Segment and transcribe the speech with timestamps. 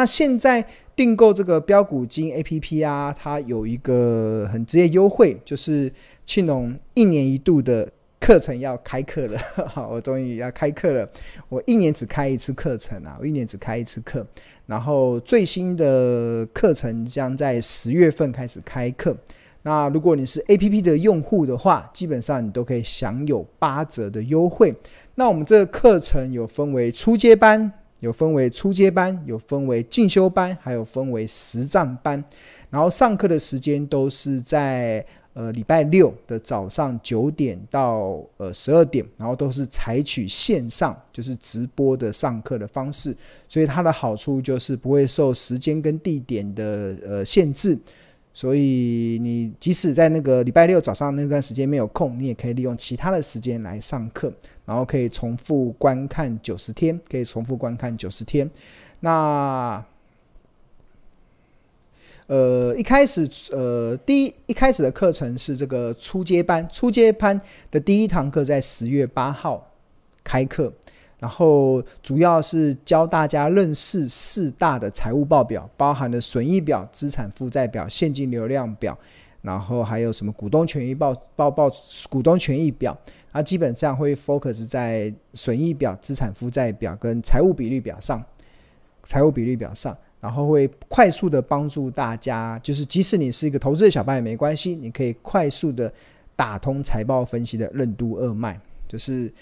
[0.00, 0.64] 那现在
[0.94, 5.92] 订购这个标股金 APP 啊，它有一个很直接优惠，就是
[6.24, 7.90] 庆农一年一度的
[8.20, 9.36] 课程要开课了。
[9.66, 11.08] 好，我终于要开课了。
[11.48, 14.24] 我一年只开一次课程啊，我一年只开一次课。
[14.66, 19.16] 然后最新的课程将在十月份开始开课。
[19.68, 24.74] 那如果你是 APP 的用户的话，基本上你都可以享有八折的优惠。
[25.14, 27.70] 那我们这个课程有分为初阶班。
[28.00, 32.24] 有分为初阶班，有分为进修班，还有分为实战班。
[32.70, 35.04] 然后上课的时间都是在
[35.34, 43.14] 呃礼拜六的早上九点到呃十二点，然后都是采取线上，就是直播的上课的方式。
[43.48, 47.76] 所以它的好处就是不会受时间跟地点的呃限制。
[48.38, 54.32] 所以你即使在那个礼拜六早上那段时间没有空，你也可以利用其他的时间来上课，
[54.64, 58.48] 然后可以重复观看九十天，可以重复观看九十天。
[59.00, 59.84] 那
[62.28, 67.40] 呃一开始呃第一一开始的课程是这个初阶班，初阶班
[67.72, 69.72] 的第一堂课在十月八号
[70.22, 70.72] 开课。
[71.18, 78.96] 然后主要是教大家认识四大的财务报表，包含了损益表、资产负债表、现金流量表，
[79.42, 81.68] 然后还有什么股东权益报报报
[82.08, 82.96] 股东权益表。
[83.32, 88.24] 它基本上会 focus 在损益表、资产负债表跟财务比率表上，
[89.02, 95.92] 财务比率表上，然后会快速的帮助大家，就是即使你是一个投资的小白也没关系，你可以快速的
[96.36, 99.32] 打通财报分析的任督二脉，就是。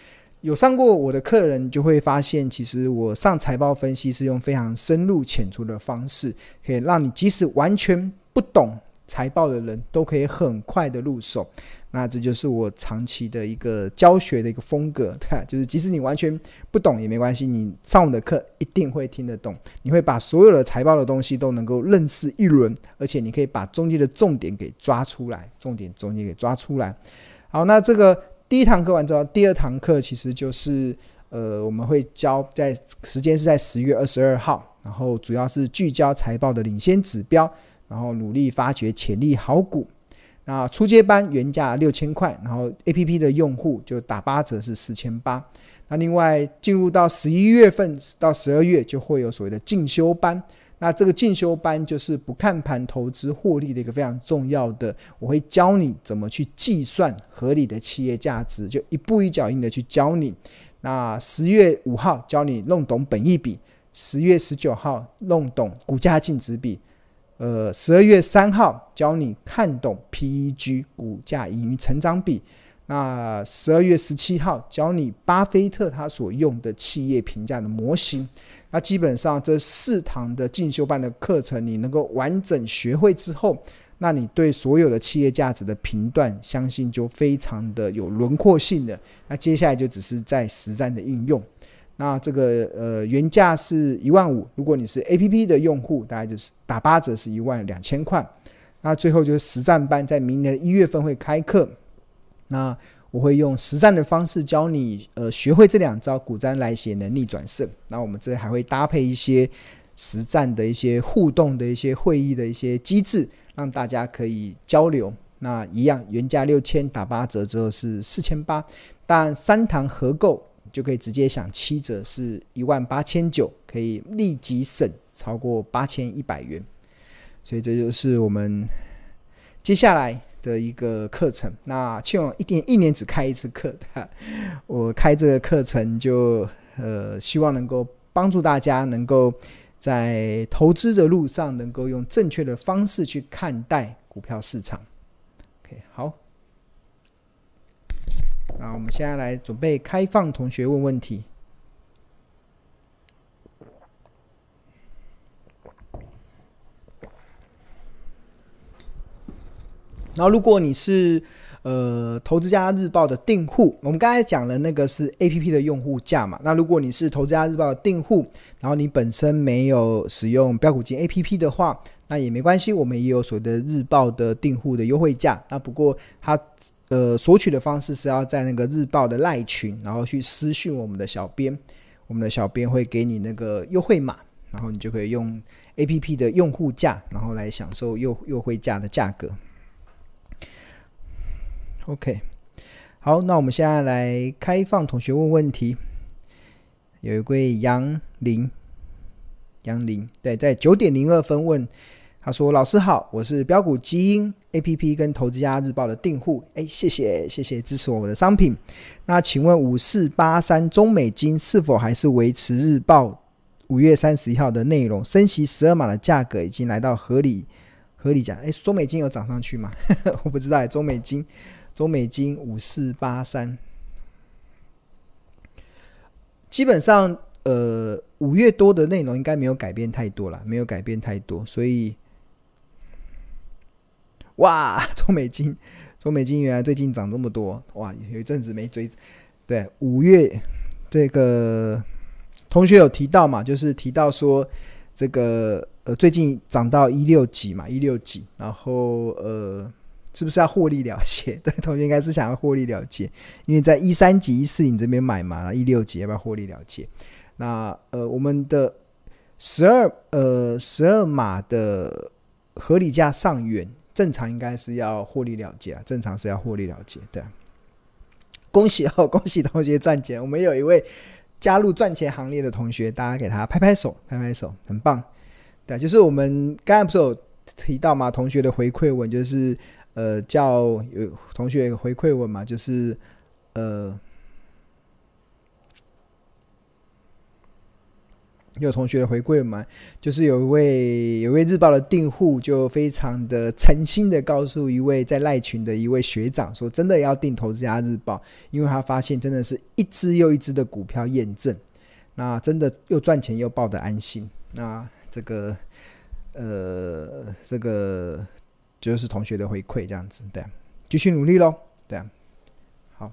[0.42, 6.32] 有上过我的客人就会发现，其实我上财报分析是用非常深入浅出的方式，
[6.64, 11.48] 可以让你即使完全不懂财报的人都可以很快的入手。
[11.90, 16.38] 那这就是我长期的一个教学的一个风格，对，就是即使你完全
[16.70, 26.94] 不懂也没关系，你上我的课一定会听得懂，你会把所有的财报的东西都能够认识一轮，而且你可以把中间的重点给抓出来，重点中间给抓出来。
[27.48, 28.16] 好，那这个。
[28.48, 30.96] 第一堂课完之后，第二堂课其实就是，
[31.30, 37.52] 呃，我们会教在时间是在十月二十二号，然后主要是聚焦财报的领先指标，
[37.88, 39.84] 然后努力发掘潜力好股。
[40.44, 45.44] 那初阶班原价六千块，然后 APP 的用户就打八折是四千八。
[45.88, 50.40] 那另外进入到十一月份到十二月就会有所谓的进修班。
[50.78, 60.34] 那这个进修班就是不看盘投资获利的一个非常重要的，我会教你怎么去计算合理的企业价值，就一步一脚印的去教你。
[60.82, 63.58] 那十月五号教你弄懂本益比，
[63.92, 66.78] 十月十九号弄懂股价净值比，
[67.38, 72.42] 呃，十二月三号教你看懂 PEG 股价盈余成长比，
[72.86, 78.28] 那十二月十七号教你巴菲特他所用的企业评价的模型。
[78.70, 83.56] 那基本上这四堂的进修班的课程，你能够完整学会之后，
[83.98, 88.98] 那你对所有的企业价值的评断，相信就非常的有轮廓性的。
[89.28, 91.42] 那接下来就只是在实战的应用。
[91.96, 98.24] 那这个呃原价是一万五，如果你是 APP 的用户，大概就是打八折是一万两千块。
[98.82, 101.68] 那最后就是实战班，在明年一月份会开课。
[102.48, 102.76] 那
[103.10, 107.68] 我会用实战的方式教你，呃，学会这两招股灾来写能力转胜。
[107.88, 109.48] 那我们这还会搭配一些
[109.94, 115.12] 实战的一些互动的一些会议的一些机制，让大家可以交流。
[115.38, 118.64] 那一样原价六千打八折之后是四千八，
[119.06, 120.42] 但三堂合购
[120.72, 126.62] 就可以直接享七折，是一万八千九，可以立即省超过八千一百元。
[127.44, 128.66] 所以这就是我们
[129.66, 130.20] 接下来。
[130.42, 134.08] 的一个课程，那庆农一年一年只开一次课的，
[134.68, 139.34] 我开这个课程就呃，希望能够帮助大家能够
[139.76, 144.80] 在投资的路上能够用正确的方式去看待股票市场。
[145.64, 146.12] OK，好，
[148.60, 151.24] 那我们现在来准备开放同学问问题。
[160.16, 161.22] 然后，如果你是
[161.62, 166.40] 呃投资家日报的订户，我们刚才讲了那个是 APP 的用户价嘛。
[166.42, 168.26] 那如果你是投资家日报的订户，
[168.58, 171.78] 然后你本身没有使用标股金 APP 的话，
[172.08, 175.42] 那也没关系，我们也有所谓的日报的订户的优惠价。
[175.50, 176.38] 那不过它
[176.88, 181.56] 呃索取的方式是要在那个日报的赖群，然后去私讯我们的小编，
[182.06, 184.16] 我们的小编会给你那个优惠码，
[184.50, 185.42] 然后你就可以用
[185.76, 189.28] APP 的用户价，然后来享受优优惠价的价格。
[191.86, 192.20] OK，
[192.98, 195.76] 好，那我们现在来开放同学问问题。
[197.00, 198.50] 有一位杨林，
[199.62, 201.68] 杨林对，在九点零二分问，
[202.20, 208.56] 他说：“老师好，我是标股基因 APP 跟投资家日报的订户，哎，谢谢谢谢支持我们的商品。
[209.04, 213.22] 那请问五四八三中美金是否还是维持日报
[213.68, 215.04] 五月三十一号的内容？
[215.04, 217.46] 升息十二码的价格已经来到合理
[217.94, 218.36] 合理价？
[218.42, 219.70] 哎，中美金有涨上去吗？
[220.24, 221.24] 我不知道，中美金
[221.76, 223.56] 中美金五四八三。”
[226.48, 231.94] 基本上，呃，五月多的内容应该没有改变太多了，没有改变太多，所以，
[234.36, 235.54] 哇， 中美金，
[235.98, 238.90] 中美金原来最近涨这么多，哇，有一阵子没追。
[239.46, 240.40] 对，五月
[240.88, 241.84] 这个
[242.48, 244.48] 同学有提到嘛，就是提到说
[244.94, 249.70] 这个呃最近涨到一六几嘛，一六几，然后呃。
[250.16, 251.36] 是不是要获利了结？
[251.44, 253.04] 对，同学应该是想要获利了结，
[253.44, 256.88] 因为在一三级、一四你这边买嘛，一六级要不要获利了结？
[257.36, 258.74] 那呃，我们的
[259.38, 262.10] 十二呃十二码的
[262.54, 266.98] 合理价上缘，正常应该是要获利了结啊，正常是要获利了结。
[267.12, 267.22] 对，
[268.50, 270.18] 恭喜哦， 恭喜同学赚钱！
[270.18, 270.82] 我们有一位
[271.38, 275.02] 加入赚钱行列的同学，大家给他拍拍手，拍拍手，很棒。
[275.66, 277.14] 对，就是我们刚才不是有
[277.54, 278.10] 提到嘛？
[278.10, 279.54] 同学的回馈文就是。
[279.96, 282.94] 呃，叫有同学回馈我嘛，就是
[283.54, 283.98] 呃，
[288.58, 289.64] 有同学回馈嘛，
[289.98, 301.56] 就是有一位有一位日报的订户，就非常的诚心的告诉一位在赖群的一位学长说，真的要订投资家日报，因为他发现真的是一只又一只的股票验证，
[302.14, 305.56] 那真的又赚钱又抱得安心，那这个
[306.34, 308.26] 呃，这个。
[308.86, 310.44] 就是同学的回馈这样子，对，
[310.88, 311.52] 继续努力喽，
[311.88, 312.06] 对啊，
[312.96, 313.12] 好，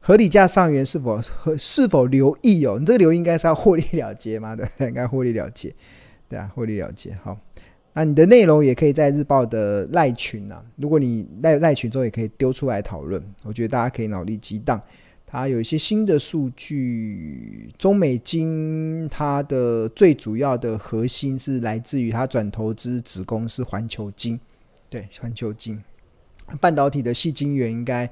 [0.00, 2.78] 合理价上元是否和是否留意哦？
[2.78, 4.54] 你这个留意应该是要获利了结吗？
[4.54, 5.74] 对，应该获利了结，
[6.28, 7.14] 对啊，获利了结。
[7.22, 7.38] 好，
[7.94, 14.80] 那你的内容也可以在日报的赖群啊，如果你赖赖群中也可以丢出来讨论，我觉得大家可以脑力激荡。
[15.26, 24.38] 它有一些新的数据，中美金它的最主要的核心是来自于它转投资子公司环球金。
[24.90, 25.84] 对，环球晶
[26.60, 28.10] 半导体的矽晶圆应该，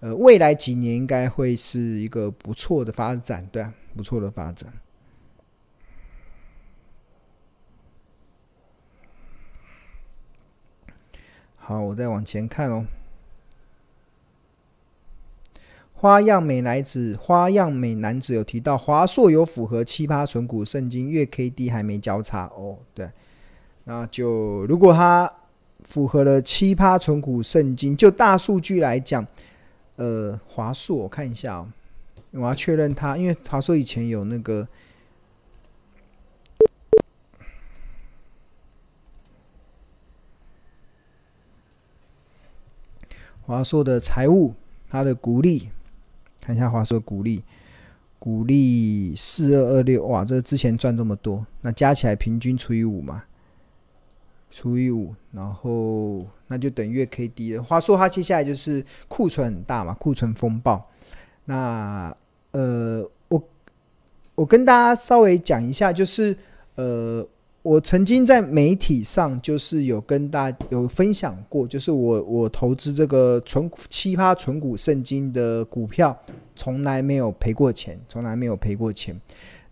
[0.00, 3.64] 呃，未来几年应该会是一个不错的发展，对，
[3.96, 4.72] 不错的发展。
[11.54, 12.84] 好，我再往前看哦。
[15.94, 23.08] 花样美男子，花样美男子有提到华硕有符合七八存股圣经月 K D 还没交叉哦，对，
[23.84, 25.32] 那就如果它。
[25.88, 29.26] 符合了奇葩存股圣经，就大数据来讲，
[29.96, 31.68] 呃，华硕我看一下哦，
[32.32, 34.68] 我要确认它，因为华硕以前有那个
[43.40, 44.54] 华硕的财务，
[44.90, 45.70] 它的股利，
[46.38, 47.42] 看一下华硕股利，
[48.18, 53.24] 股利四二二六，哇，这之前赚这么多，那加起来平均除以五嘛。
[54.50, 57.62] 除以五，然后那就等于月 K D 了。
[57.62, 60.88] 话说它接下来就是库存很大嘛，库存风暴。
[61.44, 62.14] 那
[62.52, 63.42] 呃，我
[64.34, 66.36] 我跟大家稍微讲一下，就是
[66.76, 67.26] 呃，
[67.62, 76.16] 我曾经在媒体上就是有跟大家有分享过，就是我我投资这个纯奇葩纯股圣经的股票，
[76.56, 79.14] 从来没有赔过钱，从来没有赔过钱。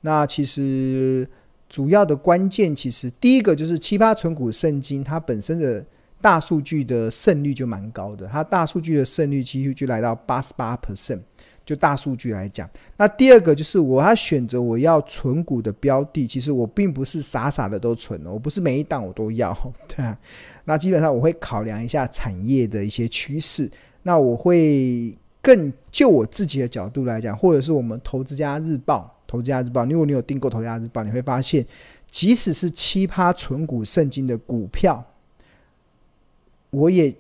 [0.03, 1.27] 那其实。
[1.69, 5.85] 主要的关键其实第一个就是奇葩存股圣经，它本身的
[6.21, 11.21] 大数据的胜率就蛮高的，它大数据的胜率几乎就来到八十八 percent，
[11.65, 12.69] 就大数据来讲。
[12.97, 19.53] 那第二个就是我要选择我要存股的标的，其实我并不是傻傻的都存了，我不是每一档我都要，
[19.89, 20.17] 对啊。
[20.65, 23.71] 那基本上我会考量一下产业的一些趋势，
[24.03, 29.13] 那我会更就我自己的角度来讲，或者是我们投资家日报。
[29.27, 31.67] 投资家日报，如果你有订购投资家日报，你会发现，
[32.11, 35.05] 即使是奇葩存股圣经的股票，
[36.71, 37.15] 我也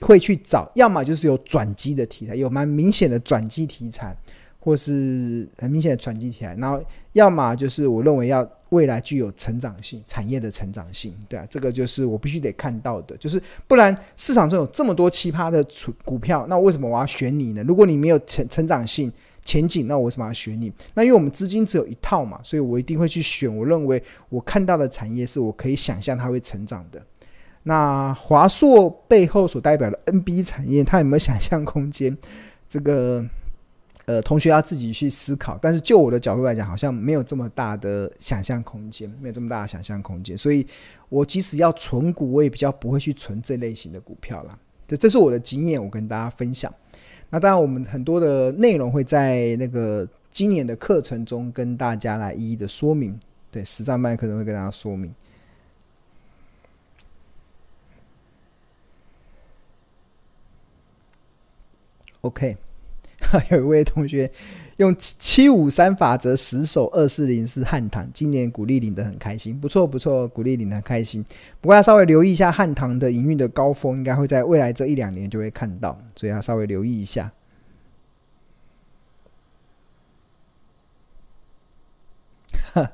[0.00, 4.16] 会去找，要么就是有转机的题材，有蛮明显的转机题材，
[4.58, 6.82] 或是很明显的转机题材，然后
[7.12, 15.64] 要么就是我认为要未来具有成长性产业的成长性，对啊，这个就是我必须得看到的，就是不然市场上有这么多奇葩的
[16.04, 17.62] 股票，那为什么我要选你呢？
[17.62, 19.10] 如果你没有成成长性，
[19.46, 20.70] 前景，那我为什么要选你？
[20.92, 27.00] 那因为我们资金只有一套嘛，所以我一定会去选我认为我看到的产业是我可以想象它会成长的。
[27.62, 32.16] 那华硕背后所代表的 NB 产业，它有没有想象空间？
[32.68, 33.24] 这个
[34.04, 35.58] 呃，同学要自己去思考。
[35.60, 40.38] 但是就我的角度来讲，好像没有这么大的想象空间，没有这么大的想象空间。
[40.38, 40.64] 所以，
[41.08, 44.56] 我即使要存股，我也比较不会去存这类型的股票了。
[44.86, 46.72] 这这是我的经验，我跟大家分享。
[47.30, 53.18] 那当然，我们很多的内容会在那个今年的课程中跟大家来一一的说明。
[53.50, 55.14] 对，实战班可能会跟大家说明。
[62.20, 62.56] OK，
[63.50, 64.30] 有一位同学
[64.76, 71.24] 用七五三法则十手二四零四汉唐，今年股利领的很开心，不错不错，股利领的很开心。
[71.60, 77.32] 不过要稍微留意一下汉唐的营运的高峰，应该会在未来这一两年就会看到，所以要稍微留意一下。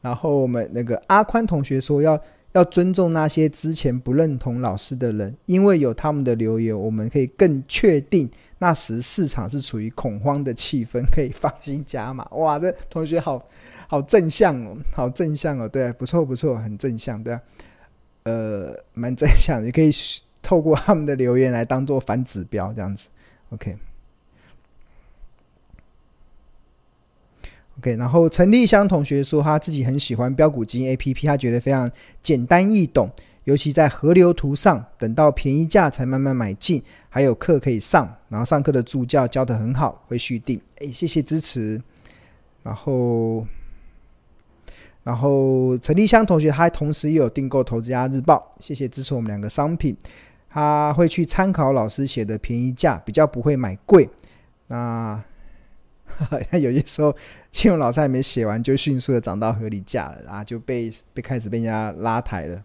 [0.00, 2.20] 然后我们那个阿宽同学说要。
[2.52, 12.24] 要尊重那些之前不认同老师的人，因为有他们的留言，我们可以更确定那时市场是处于恐慌的气氛，可以放心加码。
[12.36, 13.44] 哇，这同学好
[13.88, 17.40] 好正向哦，好正向哦，对啊，不错不错，很正向，对啊，
[18.24, 19.90] 呃，蛮正向的，也可以
[20.42, 23.08] 透过他们的留言来当做反指标，这样子
[23.50, 23.76] ，OK。
[27.78, 31.90] OK，然后陈立香同学说他自己很喜欢标股基因 APP，他觉得非常
[32.22, 33.10] 简单易懂，
[33.46, 40.60] 尤其在河流图上，等到便宜价才慢慢买进，还有课可以上，然后上课的助教教的很好，会续订。
[40.78, 41.80] 哎，谢谢支持。
[42.64, 43.46] 然后，
[45.04, 49.96] 然后陈立香同学他同时也有订购《投资家日报》，谢谢支持我们两个商品。
[50.48, 54.10] 他会去参考老师写的便宜价，比较不会买贵。
[54.66, 55.22] 那。
[56.52, 57.14] 有些时候，
[57.50, 62.62] 金融老师还没写完，就迅速的涨到合理价了，然后就被被开始被人家拉抬了。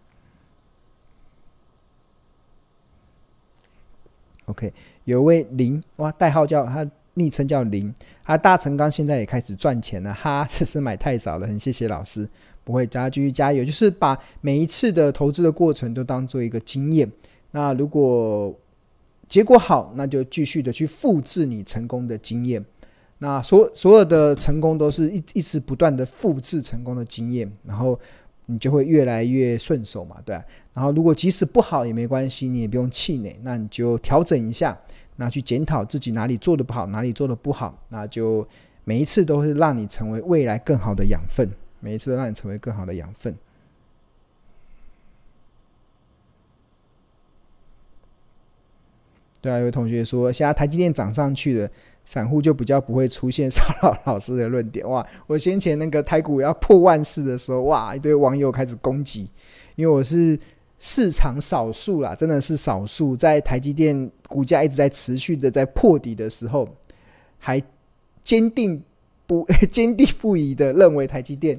[4.46, 4.72] OK，
[5.04, 7.92] 有位林哇，代号叫他昵称叫林，
[8.24, 12.28] 他大成刚现在也开始赚钱了，哈， 这是买太早了，很谢谢老师，
[12.64, 17.10] 不会，大家继续加油，就是把每一次的投资的过程都当做一个经验，
[17.52, 18.54] 那如果
[19.28, 22.64] 结果好，那就继续的去复制你成功的经验。
[23.18, 27.98] 那所所有的成功都是一一直不断的复制成功的经验，然后
[28.46, 30.34] 你就会越来越顺手嘛，对。
[30.74, 34.76] 然后如果即使不好也没关系，你也不用气馁，那你就调整一下，
[35.16, 38.46] 那去检讨自己哪里做的不好，哪里做的不好，那就
[38.84, 41.48] 每一次都是让你成为未来更好的养分，
[41.80, 43.34] 每一次都让你成为更好的养分。
[49.40, 51.70] 对啊，有位同学说，现在台积电涨上去了。
[52.04, 55.06] 散户就比较不会出现骚扰老师的论点哇！
[55.26, 59.30] 我先前那个台股要破万四的时候，哇，一堆网友开始攻击，
[59.76, 60.36] 因为我是
[60.80, 66.68] 市场少数啦，真的是少数，在台积电股价一直在持续的在破底的时候，
[67.38, 67.62] 还
[68.24, 68.82] 坚定
[69.26, 71.58] 不 坚定不移的认为台积电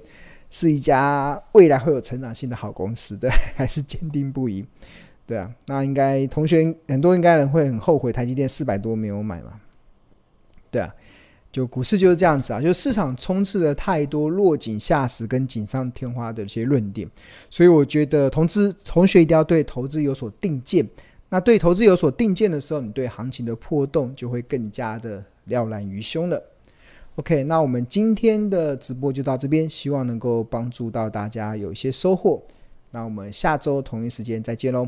[0.50, 4.66] 是一家未来会有成长性的好公司，对， 还是坚定不移，
[5.26, 9.54] 对啊，那应该同学很多应该人会很后悔台积电四百多没有买嘛。
[10.74, 10.92] 对啊，
[11.52, 17.08] 就股市就是这样子啊，就市场充斥了太多落井下石跟锦上添花的一些论点，
[17.48, 20.84] 所以我觉得同资同学一定要对投资有所定见。
[21.30, 26.42] 那对投资有所定见的时候，你对行情的波动就会更加的了然于胸了。
[27.16, 32.42] OK，那我们今天的直播就到这边，希望能够帮助到大家有一些收获。
[32.90, 34.88] 那我们下周同一时间再见喽。